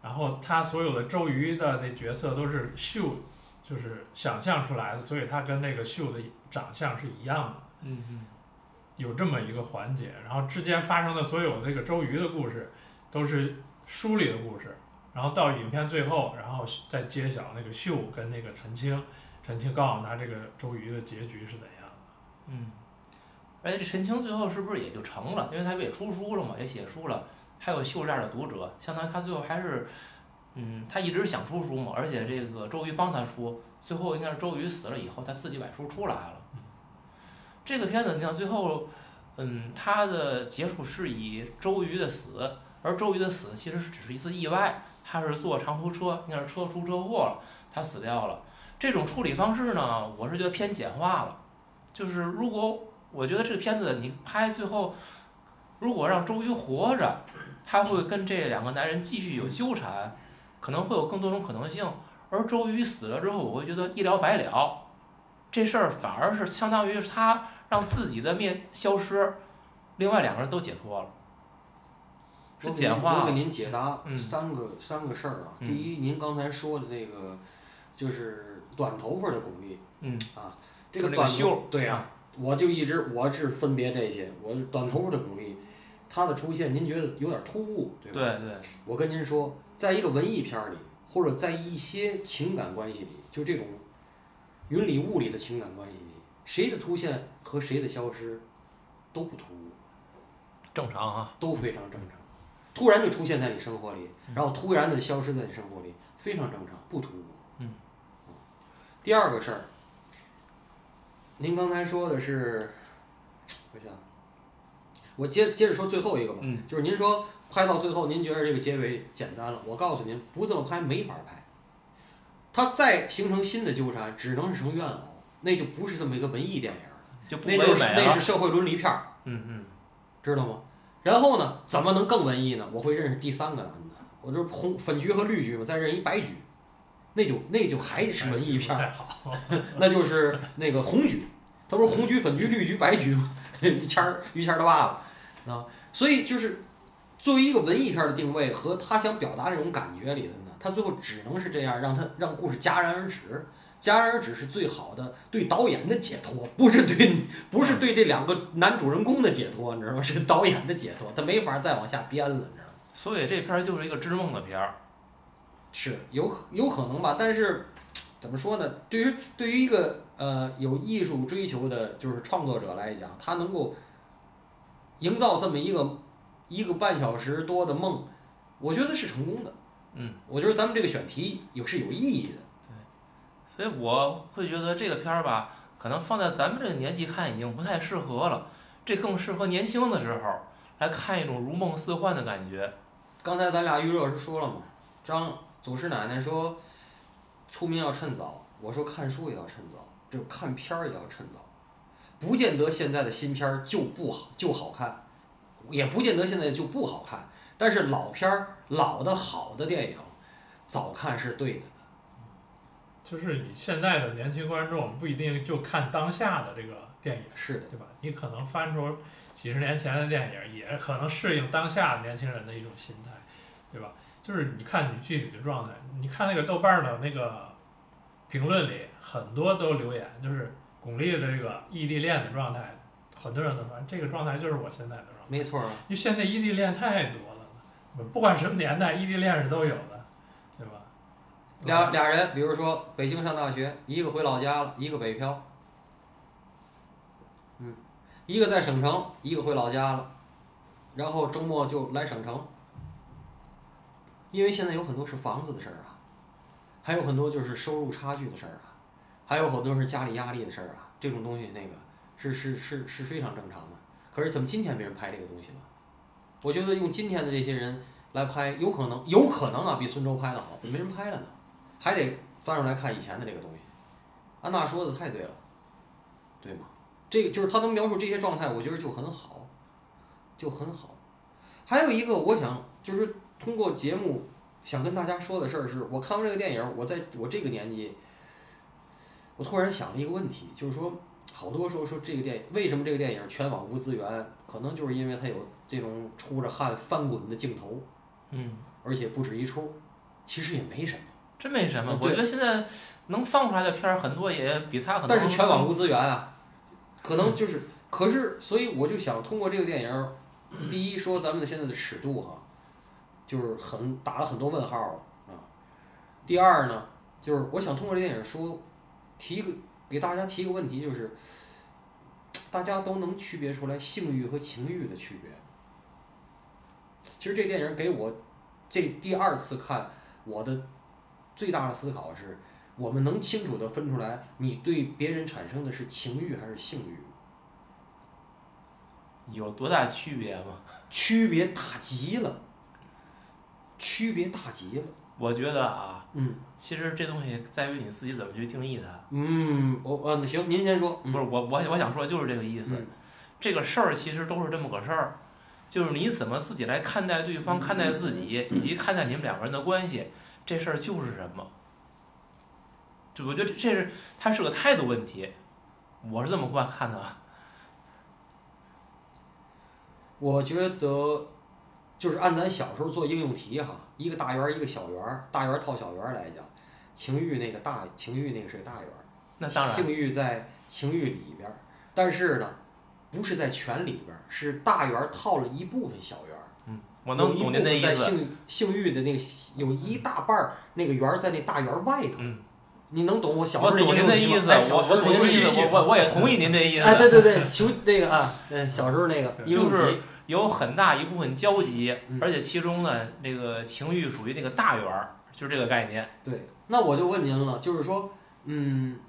[0.02, 3.16] 然后他所有的周瑜的那角色都是秀，
[3.64, 6.20] 就是想象出来的，所以他跟那个秀的
[6.50, 8.26] 长相是一样的，嗯嗯。
[8.98, 12.70] 有这么一个环节，然后之间发生的所有那个周瑜的故事，
[13.10, 14.78] 都是书里的故事。
[15.14, 19.02] 然后到影片最后，然后再揭晓那个秀跟那个陈青，
[19.42, 21.79] 陈青告诉他这个周瑜的结局是怎样的。
[22.50, 22.72] 嗯，
[23.62, 25.50] 而且这陈青最后是不是也就成了？
[25.52, 27.24] 因为他不也出书了嘛，也写书了，
[27.60, 29.88] 还有秀这样的读者，相当于他最后还是，
[30.56, 36.34] 嗯，他一直想出书嘛，而且这个周瑜帮他出，最后应该是周瑜死了以后，他自己把书出来了。
[37.64, 38.88] 这个片子你像最后，
[39.38, 44.82] 嗯，他的结束是以周瑜的死，而周瑜的死其实只是一次意外。
[45.12, 47.40] 他是坐长途车，应该是车出车祸了，
[47.74, 48.40] 他死掉了。
[48.78, 51.36] 这种处理方式呢，我是觉得偏简化了。
[51.94, 52.80] 就是如果
[53.12, 54.96] 我觉得这个片子你拍最后，
[55.80, 57.22] 如果让周瑜活着，
[57.66, 60.16] 他会跟这两个男人继续有纠缠，
[60.60, 61.86] 可能会有更多种可能性。
[62.30, 64.86] 而周瑜死了之后，我会觉得一了百了，
[65.52, 69.36] 这事儿反而是相当于他让自己的灭消失，
[69.98, 71.08] 另外两个人都解脱了。
[72.60, 73.22] 是简化。
[73.22, 75.58] 我给您解答三个三个事儿啊。
[75.60, 77.38] 第一，您刚才说的那个，
[77.96, 79.78] 就是短头发的巩俐。
[80.02, 80.20] 嗯。
[80.36, 80.54] 啊，
[80.92, 84.32] 这个短袖对啊，我就一直我是分别这些。
[84.42, 85.56] 我短头发的巩俐，
[86.10, 88.20] 她的出现您觉得有点突兀，对吧？
[88.20, 88.56] 对对。
[88.86, 93.66] 我跟您说，在一个文艺片里，或者在一些情感关系里，就这种
[94.70, 96.12] 云里雾里的情感关系里，
[96.44, 98.42] 谁的出现和谁的消失
[99.14, 99.72] 都不突兀。
[100.74, 101.36] 正常哈。
[101.40, 102.18] 都非常正常。
[102.74, 107.24] 突然就出现在你生活里，然后突然的消失在你生活里，非常正常，不突兀。
[107.58, 107.74] 嗯。
[109.04, 109.66] 第二个事儿，
[111.40, 112.70] 您刚才说的是，
[113.74, 113.92] 我想，
[115.16, 116.40] 我接接着说最后一个吧。
[116.42, 116.62] 嗯。
[116.68, 119.62] 就是您说拍到最后，您觉得这个结尾简单了？
[119.66, 121.44] 我告诉您，不这么拍没法拍。
[122.52, 125.00] 它再形成新的纠缠，只能是成怨偶，
[125.42, 126.80] 那就不是这么一个文艺电影
[127.30, 129.08] 就那就是那是社会伦理片儿。
[129.24, 129.66] 嗯嗯。
[130.22, 130.62] 知道吗？
[131.02, 131.62] 然后呢？
[131.66, 132.70] 怎么能更文艺呢？
[132.74, 136.36] 我会认识第三个男的，我就是红粉橘和绿橘嘛，再认一白橘，
[137.20, 138.94] 那就那就还是文艺片儿，
[139.78, 141.28] 那就是那个红菊，
[141.68, 143.36] 他不是红菊、粉菊、绿菊、白菊吗？
[143.60, 145.02] 于谦儿、于谦儿的爸
[145.46, 145.60] 爸啊，
[145.92, 146.64] 所以就是
[147.18, 153.46] 作为一个文艺片的定位和他想表达这种感觉里的呢，他最后只能是这样，让他让故事戛然而止。
[153.82, 157.16] 戛然而止是最好的对导演的解脱，不是对，
[157.50, 160.02] 不是对这两个男主人公的解脱，你知道吗？
[160.02, 162.74] 是导演的解脱，他没法再往下编了，你知道吗？
[162.94, 164.76] 所以这片儿就是一个织梦的片儿，
[165.72, 167.16] 是有有可能吧？
[167.18, 167.68] 但是
[168.20, 168.68] 怎么说呢？
[168.90, 173.74] 对于对于一个呃有艺术追求的，就是创作者来讲，他能够
[175.00, 175.98] 营造这么一个
[176.48, 178.04] 一个半小时多的梦，
[178.60, 179.54] 我觉得是成功的。
[179.94, 182.40] 嗯，我觉得咱们这个选题有是有意义的。
[182.68, 182.76] 对
[183.56, 188.48] 所以我会觉得这个片儿吧，可能放在咱们这个年纪看已经不太适合了，
[188.84, 190.40] 这更适合年轻的时候
[190.80, 192.74] 来看一种如梦似幻的感觉。
[193.24, 194.56] 刚才咱俩预热时说了嘛，
[195.04, 196.60] 张祖师奶奶说，
[197.50, 201.46] 出名要趁早，我说看书也要趁早，就看片儿也要趁早，
[202.20, 205.06] 不见得现在的新片儿就不好就好看，
[205.70, 209.98] 也不见得现在就不好看，但是老片儿老的好的电影，
[210.66, 211.66] 早看是对的。
[213.04, 217.86] 就是你现在的年轻观众不一定就看当下的这个电影，是的，对吧？
[218.02, 218.96] 你可能翻出
[219.34, 223.12] 几十年前的电影，也可能适应当下年轻人的一种心态，
[223.72, 223.92] 对吧？
[224.30, 227.50] 就是你看你具体的状态，你看那个豆瓣的那个
[228.28, 232.78] 评论里，很多都留言，就是巩俐的这个异地恋的状态，
[233.20, 235.26] 很多人都说这个状态就是我现在的状态。
[235.30, 240.06] 没错，因为现在异地恋太多了，不管什么年代，异地恋是都有的。
[240.60, 240.74] 对吧
[241.64, 245.44] 俩俩人，比如说北京上大学，一个回老家了，一个北漂。
[247.58, 247.76] 嗯，
[248.28, 250.12] 一个在省城，一个回老家了，
[250.94, 252.46] 然后周末就来省城。
[254.32, 255.98] 因为现在有很多是房子的事儿啊，
[256.84, 258.76] 还有很多就是收入差距的事儿啊，
[259.26, 261.76] 还有好多是家里压力的事儿啊，这种东西那个
[262.16, 263.76] 是是是是非常正常的。
[264.14, 265.58] 可是怎么今天没人拍这个东西了？
[266.42, 267.82] 我觉得用今天的这些人
[268.14, 271.26] 来拍，有可能有可能啊，比孙周拍的好，怎么没人拍了呢？
[271.80, 273.60] 还得翻出来看以前的这个东西。
[274.42, 275.32] 安娜说的太对了，
[276.42, 276.66] 对吗？
[277.10, 279.48] 这个就是他能描述这些状态，我觉得就很好，
[280.38, 280.96] 就很好。
[281.66, 284.24] 还有一个，我想就是通过节目
[284.64, 287.96] 想跟大家说的事儿是，我看完这个电影，我在我这个年纪，
[289.38, 290.94] 我突然想了一个问题，就是说，
[291.34, 295.36] 好多说说这个电影为什么这个电影全网无资源，可能就是因为它有
[295.68, 297.82] 这种出着汗翻滚的镜头，
[298.32, 299.74] 嗯，而且不止一出，
[300.26, 301.02] 其实也没什么。
[301.40, 301.98] 真没什么。
[302.02, 302.68] 我觉得现在
[303.08, 305.18] 能放出来的片儿很多，也比他可能。
[305.18, 306.38] 但是全网无资源啊，
[307.02, 310.12] 可能就是，可是，所以我就想通过这个电影儿，
[310.70, 312.39] 第一说咱们的现在的尺度哈、
[313.30, 314.90] 就是很打了很多问号儿
[315.28, 315.38] 啊。
[316.26, 316.84] 第二呢，
[317.22, 318.60] 就是我想通过这电影说，
[319.20, 319.52] 提一个
[319.88, 321.16] 给大家提一个问题，就是
[322.50, 325.30] 大家都能区别出来性欲和情欲的区别。
[327.20, 328.12] 其实这电影给我
[328.68, 329.88] 这第二次看，
[330.24, 330.60] 我的
[331.36, 332.40] 最大的思考是，
[332.76, 336.98] 我们能清楚的分出来，你对别人产生的是情欲还是性欲，
[339.32, 340.62] 有多大区别吗？
[340.90, 342.42] 区别大极了，
[343.80, 344.84] 区别大极了。
[345.18, 348.88] 我觉得啊，嗯其实这东西在于你自己怎么去定义它。
[349.10, 351.02] 嗯，我呃行，您先说。
[351.04, 352.76] 嗯不是我我我想说的就是这个意思。
[352.76, 352.88] 嗯
[353.40, 355.18] 这个事儿其实都是这么个事儿，
[355.70, 360.12] 就是你怎么自己来看待对方、看待自己，以及看待你们两个人的关系，
[360.46, 361.50] 这事儿就是什么。
[363.14, 365.32] 就我觉得这这是它是个态度问题，
[366.10, 367.18] 我是这么看看的啊。
[370.20, 371.28] 我觉得
[372.00, 376.44] 就是按咱小时候做应用题哈，一个大圆儿一个小圆儿，大圆儿套小圆儿来讲，
[376.96, 379.06] 情欲那个大情欲那个是个大圆儿，
[379.38, 381.60] 那当然，性欲在情欲里边儿，
[381.94, 382.50] 但是呢，
[383.12, 386.40] 不是在全里边儿，是大圆儿套了一部分小圆儿。
[387.06, 387.96] 我能懂您的意思。
[387.96, 389.20] 性性欲的那个
[389.56, 392.38] 有一大半儿那个圆儿在那大圆儿外头，嗯，
[392.90, 394.52] 你能懂我小时候我懂您那个我懂您的意思，
[395.48, 396.82] 我我我也同意您这意思。
[396.82, 406.08] 哎，对对对，求那个啊，嗯，小时候那个应用就是题，有很大一部分交集嗯，而且其中呢，这个情欲属于那个大圆儿，就是这个概念。
[406.24, 408.14] 对，那我就问您了，就是说，
[408.46, 409.00] 嗯，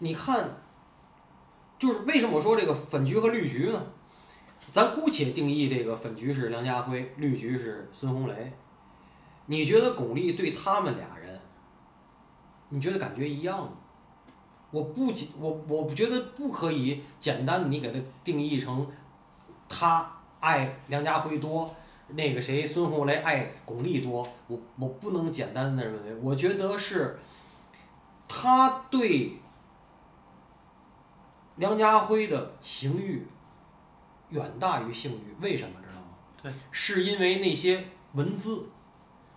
[0.00, 0.58] 你看，
[1.78, 3.82] 就是为什么我说这个粉菊和绿菊呢？
[4.70, 8.52] 咱姑且定义这个粉菊是梁家辉，绿菊是孙红雷。
[9.46, 11.40] 你觉得巩俐对他们俩人，
[12.68, 13.70] 你觉得感觉一样吗？
[14.72, 18.86] 我不仅我我不觉得不可以简单你给他定义成，
[19.68, 21.74] 他爱梁家辉多，
[22.08, 27.18] 那个谁孙红雷爱巩俐多，我我不能简单的认为，我觉得是
[28.28, 29.38] 他对
[31.56, 33.26] 梁家辉的情欲
[34.30, 36.08] 远大于性欲，为什么知道吗？
[36.42, 38.66] 对，是因为那些文字，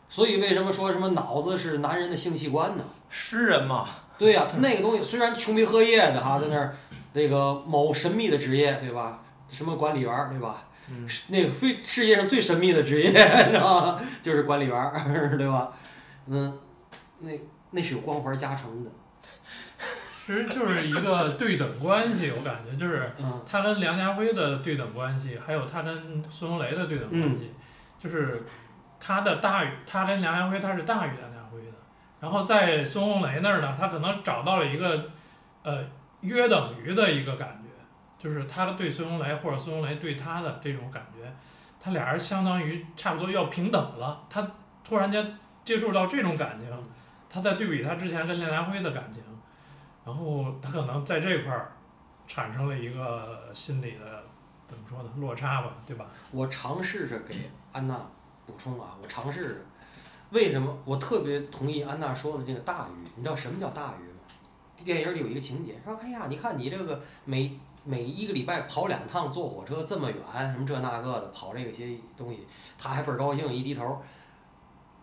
[0.08, 2.84] 所以为什么说什么脑子是男人的性器官呢？
[3.10, 3.88] 诗人嘛，
[4.18, 6.76] 对呀、他那个东西虽然穷皮喝夜的哈，在那儿
[7.14, 9.24] 那个某神秘的职业，对吧？
[9.50, 10.64] 什么管理员儿，对吧？
[10.92, 13.10] 嗯，是那个非世界上最神秘的职业，
[13.46, 14.02] 你知道吗？
[14.22, 14.92] 就是管理员儿，
[15.38, 15.72] 对吧？
[16.28, 16.58] 嗯，
[17.20, 17.32] 那
[17.72, 18.90] 那是有光环加成的，
[19.78, 27.52] 其实就是一个对等关系，我感觉就是嗯他跟梁家辉的对等关系，还有他跟孙红雷的对等关系，
[28.00, 28.44] 就是
[29.00, 31.78] 他的大于他跟梁家辉他是大于梁家辉的，
[32.20, 35.10] 然后在孙红雷那儿呢，他可能找到了一个
[35.64, 35.84] 呃
[36.22, 37.69] 约等于的一个感觉，
[38.20, 41.32] 就是他对孙红雷或者孙红雷对他的这种感觉，
[41.80, 44.46] 他俩人相当于差不多要平等了，他
[44.84, 46.68] 突然间接触到这种感情，
[47.30, 49.24] 他在对比他之前跟梁家辉的感情。
[50.06, 51.72] 然后他可能在这块儿
[52.26, 54.24] 产生了一个心理的
[54.64, 56.08] 怎么说呢落差吧，对吧？
[56.32, 57.36] 我尝试着给
[57.72, 57.96] 安娜
[58.48, 59.56] 补充啊，我尝试着。
[60.32, 63.08] 为什么我特别同意安娜说的这个大鱼？
[63.16, 64.20] 你知道什么叫大鱼吗？
[64.84, 67.52] 电影里有一个情节，说：“哎呀，你看你这个每
[67.84, 72.46] 每一个礼拜跑两趟坐火车这么远，什么这那个的，跑这个些东西，
[72.78, 74.02] 他还倍儿高兴，一低头，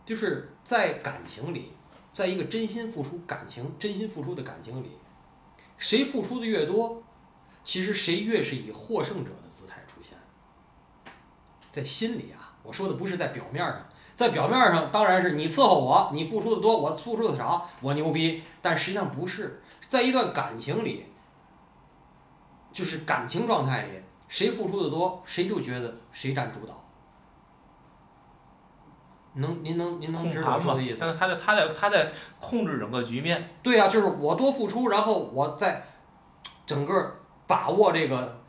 [0.04, 1.72] 就是在感情里，
[2.12, 4.90] 在一个真心付出感情、真心付出的感情里，
[5.76, 7.02] 谁付出的越多，
[7.64, 10.16] 其实谁越是以获胜者的姿态出现。
[11.72, 18.42] 在心里啊，我说的不是在表面上，在表面上当然是你伺候我，你付出的多，我付出的少，我牛逼。
[18.62, 21.06] 但实际上不是，在一段感情里，
[22.76, 23.88] 就是感情状态里，
[24.28, 26.78] 谁付出的多，谁就觉得谁占主导。
[29.32, 31.00] 能，您能您能知道我控盘嘛说的意，思？
[31.18, 35.86] 他在他在他在控制整个局面，对呀、就是我多付出，然后我在
[36.66, 38.42] 整个把握这个，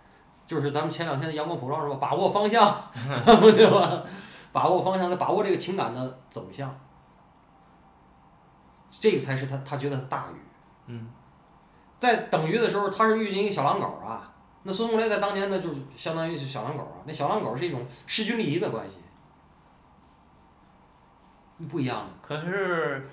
[0.45, 1.95] 就是咱们前两天的阳光普照是吧？
[1.95, 2.83] 把握方向，
[3.55, 4.03] 对吧？
[4.51, 6.77] 把握方向，再把握这个情感的走向，
[8.91, 10.35] 这个才是他他觉得他大于。
[10.87, 11.07] 嗯，
[11.97, 14.33] 在等于的时候，他是遇见一个小狼狗啊。
[14.63, 17.01] 那孙红雷在当年呢，就是相当于是小狼狗啊。
[17.05, 18.97] 那小狼狗是一种势均力敌的关系，
[21.69, 22.13] 不一样的。
[22.21, 23.09] 可是，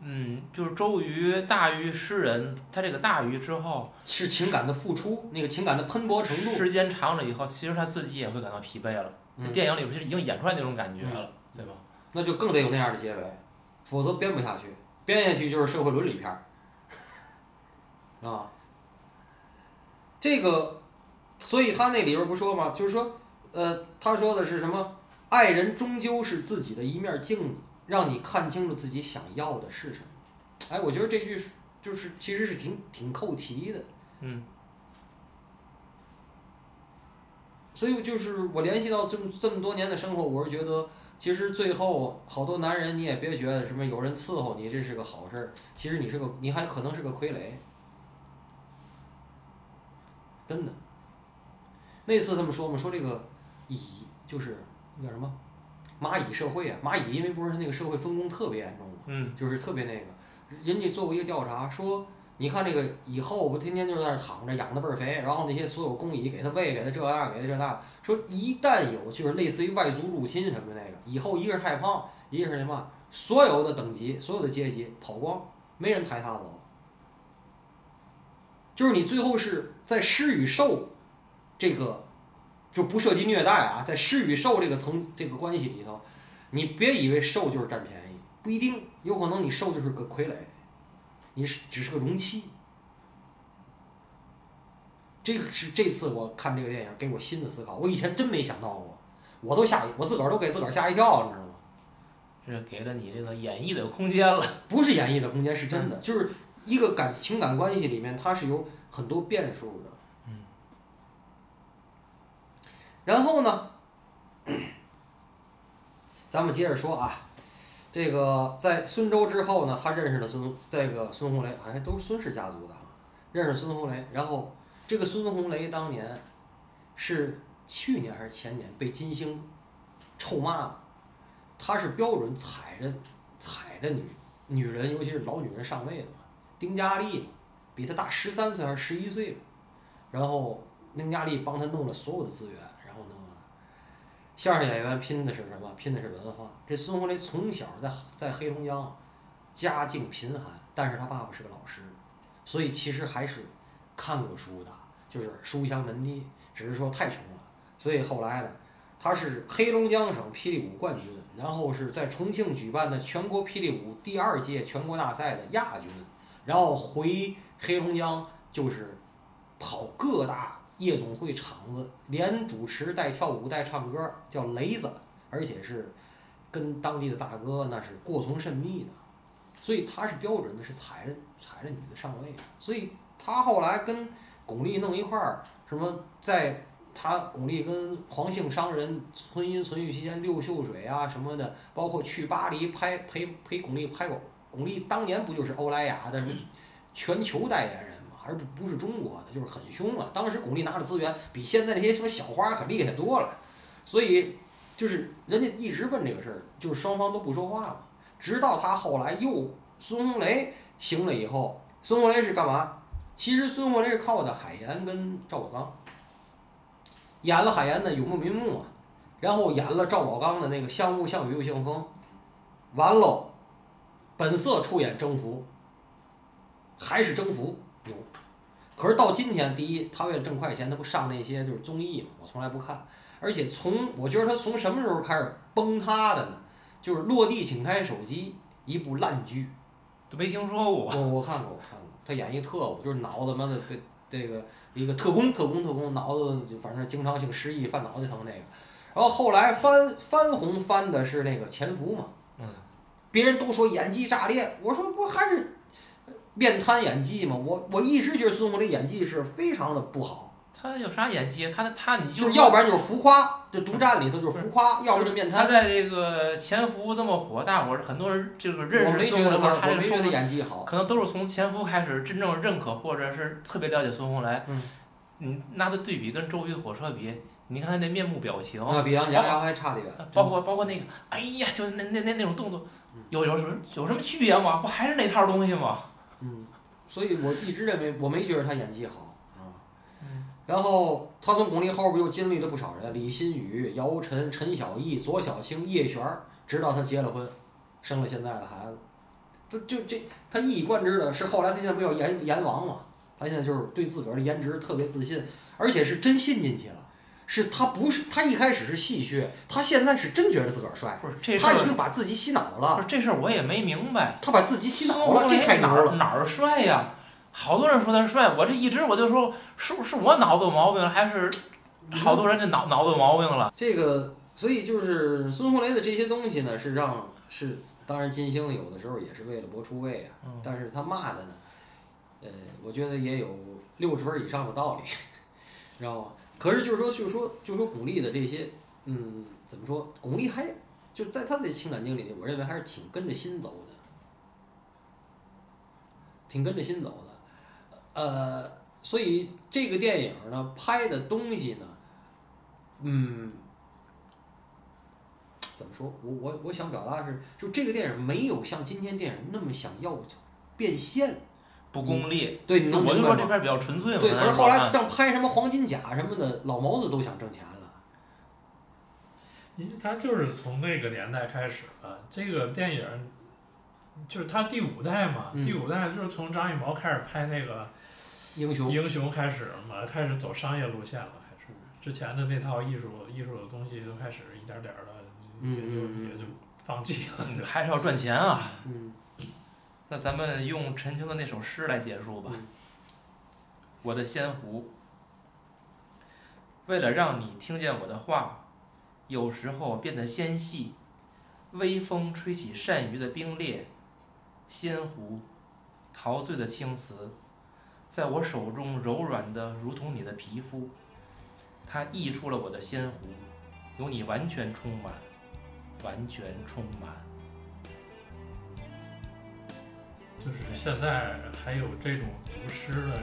[0.00, 6.50] 嗯，就是周瑜大于诗人，他这个大于之后，是情感的付出，那个情感的喷薄程度。
[6.52, 9.12] 时间长了以后，其实他自己也会感到疲惫了。
[9.36, 11.72] 嗯电影里边是已经演出来那种感觉了，对吧？
[12.12, 13.38] 那就更得有那样的结尾，
[13.84, 14.72] 否则编不下去，
[15.04, 16.40] 编下去就是社会伦理片儿，
[18.24, 18.50] 啊。
[20.20, 20.80] 这个，
[21.38, 22.70] 所以他那里边不说吗？
[22.70, 23.20] 就是说，
[23.52, 24.96] 呃，他说的是什么？
[25.28, 30.06] 爱人终究是自己的一面镜子，让你看清楚自己想要的是什么。
[30.70, 31.42] 哎，我觉得这句
[31.82, 33.80] 就是其实是挺挺扣题的。
[34.20, 34.42] 嗯，
[37.74, 47.50] 所以就是我联系到这么这么多年的生活，我是觉得，其实最后好多男人你也别觉得什么有人伺候你这是个好事儿，其实你是个你还可能是个傀儡，
[50.46, 50.72] 真的。
[52.04, 53.24] 那次他们说嘛，说这个
[53.68, 53.78] 蚁
[54.26, 54.62] 就是
[54.98, 55.32] 那叫什么
[56.00, 60.06] 蚂蚁社会啊，蚂蚁因为不是那个社会分工特别严重嘛，嗯，就是特别那个，
[60.62, 62.06] 人家做过一个调查说。
[62.36, 67.80] 你看这个蚁后不天天就在那躺着，养的倍儿肥，然后那些所有工蚁给它喂，给它这那，给它这那。
[68.02, 76.60] 说一旦有就是类似于外族入侵什么的那个，以后一个是太胖，一个是什么，所有的等级、所有的阶级跑光，没人抬他走。
[78.74, 80.90] 就是你最后是在施与受
[81.58, 82.04] 这个，
[82.72, 86.00] 就不涉及虐待啊，在施与受这个层这个关系里头，
[86.50, 90.34] 你别以为受就是占便宜，不一定，有可能你受就是个傀儡。
[91.34, 92.44] 你是只是个容器。
[95.22, 98.96] 这个是这次我看这个电影给我新的思考，我以前真没想到过，
[99.40, 101.54] 我都吓一，我自个儿都给自个儿吓一跳，你知道吗？
[102.46, 104.46] 这给了你这个演绎的空间了。
[104.68, 106.30] 不是演绎的空间，是真的，就是
[106.66, 109.90] 一个感情感关系里面，它是有很多变数的。
[110.28, 110.38] 嗯。
[113.04, 113.70] 然后呢，
[116.28, 117.10] 咱们接着说啊，
[117.90, 122.82] 这个在孙周之后呢，他认识了孙这个孙红雷，哎，都是孙氏家族的啊，
[123.32, 124.06] 认识孙红雷。
[124.12, 124.54] 然后
[124.86, 126.16] 这个孙红雷当年
[126.94, 129.42] 是去年还是前年被金星
[130.16, 130.80] 臭骂了，
[131.58, 132.94] 他是标准踩着
[133.40, 134.04] 踩着女
[134.46, 136.18] 女人，尤其是老女人上位的嘛。
[136.60, 137.28] 丁嘉丽
[137.74, 139.40] 比他大十三岁还是十一岁吧，
[140.10, 140.62] 然后
[140.96, 142.56] 丁嘉丽帮他弄了所有的资源，
[142.86, 143.14] 然后呢，
[144.36, 145.70] 相声演员拼的是什么？
[145.76, 146.50] 拼的是文化。
[146.66, 148.96] 这孙红雷从小在在黑龙江，
[149.52, 151.82] 家境贫寒，但是他爸爸是个老师，
[152.44, 153.44] 所以其实还是
[153.96, 154.70] 看过书的，
[155.08, 157.40] 就是书香门第，只是说太穷了，
[157.78, 158.50] 所以后来呢，
[159.00, 165.90] 他是黑龙江省霹雳舞冠军，然后是在重庆举办的全国霹雳舞第二届全国大赛的亚军，
[166.44, 168.96] 然后回黑龙江就是
[169.58, 174.90] 跑各大夜总会场子，连主持带跳舞带唱歌，叫雷子，
[175.30, 175.92] 而且是
[176.50, 178.90] 跟当地的大哥那是过从甚密的，
[179.60, 184.08] 所以他是标准的是踩着踩着女的上位的，所以他后来跟
[184.44, 189.00] 巩俐弄一块儿，什么在他巩俐跟黄姓商人
[189.32, 196.32] 婚姻存续期间，六秀水啊什么的，包括去巴黎拍陪陪巩俐拍过，巩俐当年不就是欧莱雅的什么
[196.94, 200.08] 全球代言人嘛，而不不是中国的，就是很凶啊。
[200.14, 203.28] 当时巩俐拿的资源比现在那些什么小花可厉害多了，
[203.84, 204.38] 所以
[204.76, 207.76] 就是人家一直问这个事儿，就是双方都不说话嘛。
[208.18, 212.78] 直到他后来又孙红雷行了以后，孙红雷是干嘛？
[213.14, 215.76] 其实孙红雷是靠的海岩跟赵宝刚，
[217.22, 218.66] 演了海岩的《永不瞑目》啊，
[219.20, 221.76] 然后演了赵宝刚的那个《像雾像雨又像风》，
[222.74, 223.30] 完喽，
[224.16, 225.44] 本色出演《征服》，
[226.78, 227.94] 还是征服牛。
[228.76, 232.86] 可是到今天，第一，他为了挣快钱，他不上那些就是综艺嘛，我从来不看。
[233.20, 236.36] 而且从我觉得他从什么时候开始崩塌的呢？
[236.82, 238.34] 就是《落地请开手机》
[238.70, 239.48] 一部烂剧，
[240.10, 240.72] 都没听说过。
[240.72, 244.44] 我我看过，我看过，他演一特务，就是脑子妈的被这个
[244.74, 248.38] 一个特工，特工，特工，脑子就反正经常性失忆、犯脑袋疼那个。
[248.94, 252.06] 然后后来翻翻红翻的是那个《潜伏》嘛，
[252.38, 252.46] 嗯，
[253.10, 255.56] 别人都说演技炸裂，我说不还是
[256.34, 257.36] 面瘫演技嘛？
[257.36, 261.50] 我我一直觉得孙红雷演技是非常的不好，他有啥演技？
[261.50, 265.42] 他他你就是要不然就是浮夸，就独占里头就是浮夸，要不就面瘫。
[265.42, 270.64] 他在这个潜伏这么火，大伙儿很多人这个认识孙红雷他我没觉得这个受众，演技好。
[270.64, 274.42] 可能都是从潜伏开始真正认可或者是特别了解孙红雷。
[274.48, 274.62] 嗯，
[275.18, 277.14] 你拿他对比跟周瑜火车比，
[277.48, 279.88] 你看他那面部表情，啊，比杨家还差得远。
[280.12, 284.56] 包括包括那个，哎呀，就是那那那那种动作嗯，有有什么有什么区别吗？
[284.62, 285.78] 不还是那套东西吗？
[286.24, 286.46] 嗯，
[286.88, 289.44] 所以我一直认为我没觉得他演技好啊。
[290.02, 297.26] 嗯然后他从巩俐后边又经历了不少人，李新宇、姚晨、陈小艺、左小青、叶璇儿，直到他结了婚，
[297.80, 298.78] 生了现在的孩子。
[299.48, 302.80] 这就这他一以贯之的是后来他现在不叫阎阎王嘛？
[303.18, 305.22] 他现在就是对自个儿的颜值特别自信，
[305.56, 306.83] 而且是真信进去了。
[307.26, 314.18] 是他不是他一开始是戏谑，他现在是真觉得自个儿帅，不是这事他已，经把自己洗脑不了，是这事儿我也没明白。
[314.20, 315.92] 他把自己洗脑了，这太牛了。
[315.92, 316.94] 儿哪儿帅呀？
[317.32, 321.30] 好多人说他帅，我这一直我就说是不是我脑子有毛病，还是
[321.90, 323.52] 好多人这脑脑子有毛病了？
[323.56, 331.28] 这个，所以就是孙红雷的这些东西呢，是让是当然金星有的时候也是为了博出位啊，嗯但是他骂的呢，
[332.22, 332.28] 呃，
[332.62, 333.36] 我觉得也有
[333.78, 334.88] 六十分以上的道理，
[335.78, 336.06] 知道吗？
[336.44, 338.50] 可是就是说，就是说就是说巩俐的这些，
[338.84, 339.90] 嗯，怎么说？
[340.02, 340.46] 巩俐还
[340.92, 343.74] 就在她的情感经历里，我认为还是挺跟着心走的，
[346.28, 351.66] 挺跟着心走的，呃，所以这个电影呢拍的东西呢，
[352.82, 353.32] 嗯。
[355.56, 355.90] 怎么说？
[356.02, 359.98] 我我我想表达的是，就这个电影没有像今天电影那么想要
[360.58, 361.18] 变现。
[361.74, 363.00] 不功利，对，你能我就？
[363.00, 364.00] 说这片儿比较纯粹嘛。
[364.00, 367.50] 对，可是后来像拍什么黄金甲什么的，老毛子都想挣钱了。
[369.56, 372.86] 因为他就是从那个年代开始的，这个电影
[374.08, 377.68] 就是他第五代嘛，嗯第五代就是从张艺谋开始拍那个
[378.36, 381.52] 英雄，英雄开始嘛，开始走商业路线了，开始
[381.82, 384.94] 之前的那套艺术艺术的东西都开始一点点的
[385.40, 386.24] 嗯也就嗯嗯也就
[386.64, 388.52] 放弃了，嗯还是要赚钱啊。
[388.64, 388.92] 嗯
[389.88, 392.30] 那咱们用陈情的那首诗来结束吧。
[392.34, 392.46] 嗯
[393.84, 394.70] 我的仙湖，
[396.64, 398.46] 为了让你听见我的话，
[399.08, 400.72] 有时候变得纤细，
[401.50, 403.66] 微风吹起鳝鱼的冰裂，
[404.48, 405.20] 仙湖，
[405.92, 407.10] 陶醉的青瓷，
[407.86, 410.70] 在我手中柔软的如同你的皮肤，
[411.66, 413.08] 它溢出了我的仙湖，
[413.76, 414.94] 由你完全充满，
[415.82, 417.03] 完全充满。
[420.24, 423.02] 就是现在还有这种读诗的人，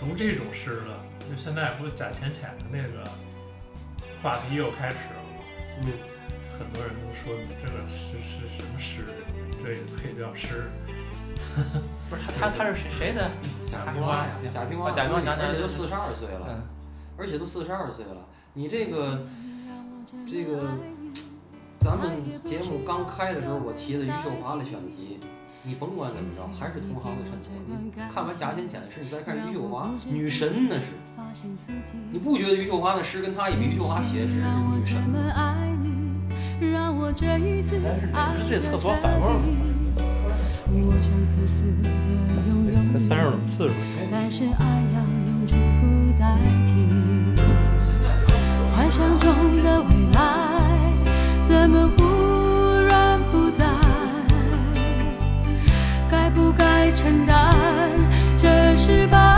[0.00, 0.98] 读这种诗的，
[1.30, 3.08] 就现在不是贾浅浅的那个
[4.20, 5.44] 话题又开始了吗？
[5.82, 5.92] 嗯，
[6.58, 9.04] 很多人都说你这个是是什么诗？
[9.62, 10.64] 这也配叫诗。
[12.10, 13.30] 不是他，他他是谁谁的？
[13.70, 16.62] 贾平凹呀，贾平凹，贾平凹想起来了而且都四十二岁了，嗯，
[17.16, 18.26] 而且都四十二岁了。
[18.52, 19.24] 你这个
[20.28, 20.72] 这个，
[21.78, 25.20] 咱们节目刚开的时候，我提的余秀华的选题，
[25.64, 27.52] 你甭管怎么着，还是同行的衬托。
[27.80, 30.88] 你看完贾浅浅的诗，你再看余秀华，女神那是。
[32.10, 35.56] 你不觉得余秀华的诗跟她一比，余秀华写的诗是女神吗？
[36.72, 39.42] 让我这一次但是爱这厕所反味儿吗？
[40.66, 41.88] 我想自私的
[42.48, 43.74] 拥有你，三十四十岁，
[44.10, 44.98] 但是爱要
[45.28, 46.70] 用祝福代替。
[48.74, 50.20] 幻想中的未来，
[51.44, 51.88] 怎么
[56.94, 57.54] 承担
[58.36, 59.31] 这失败？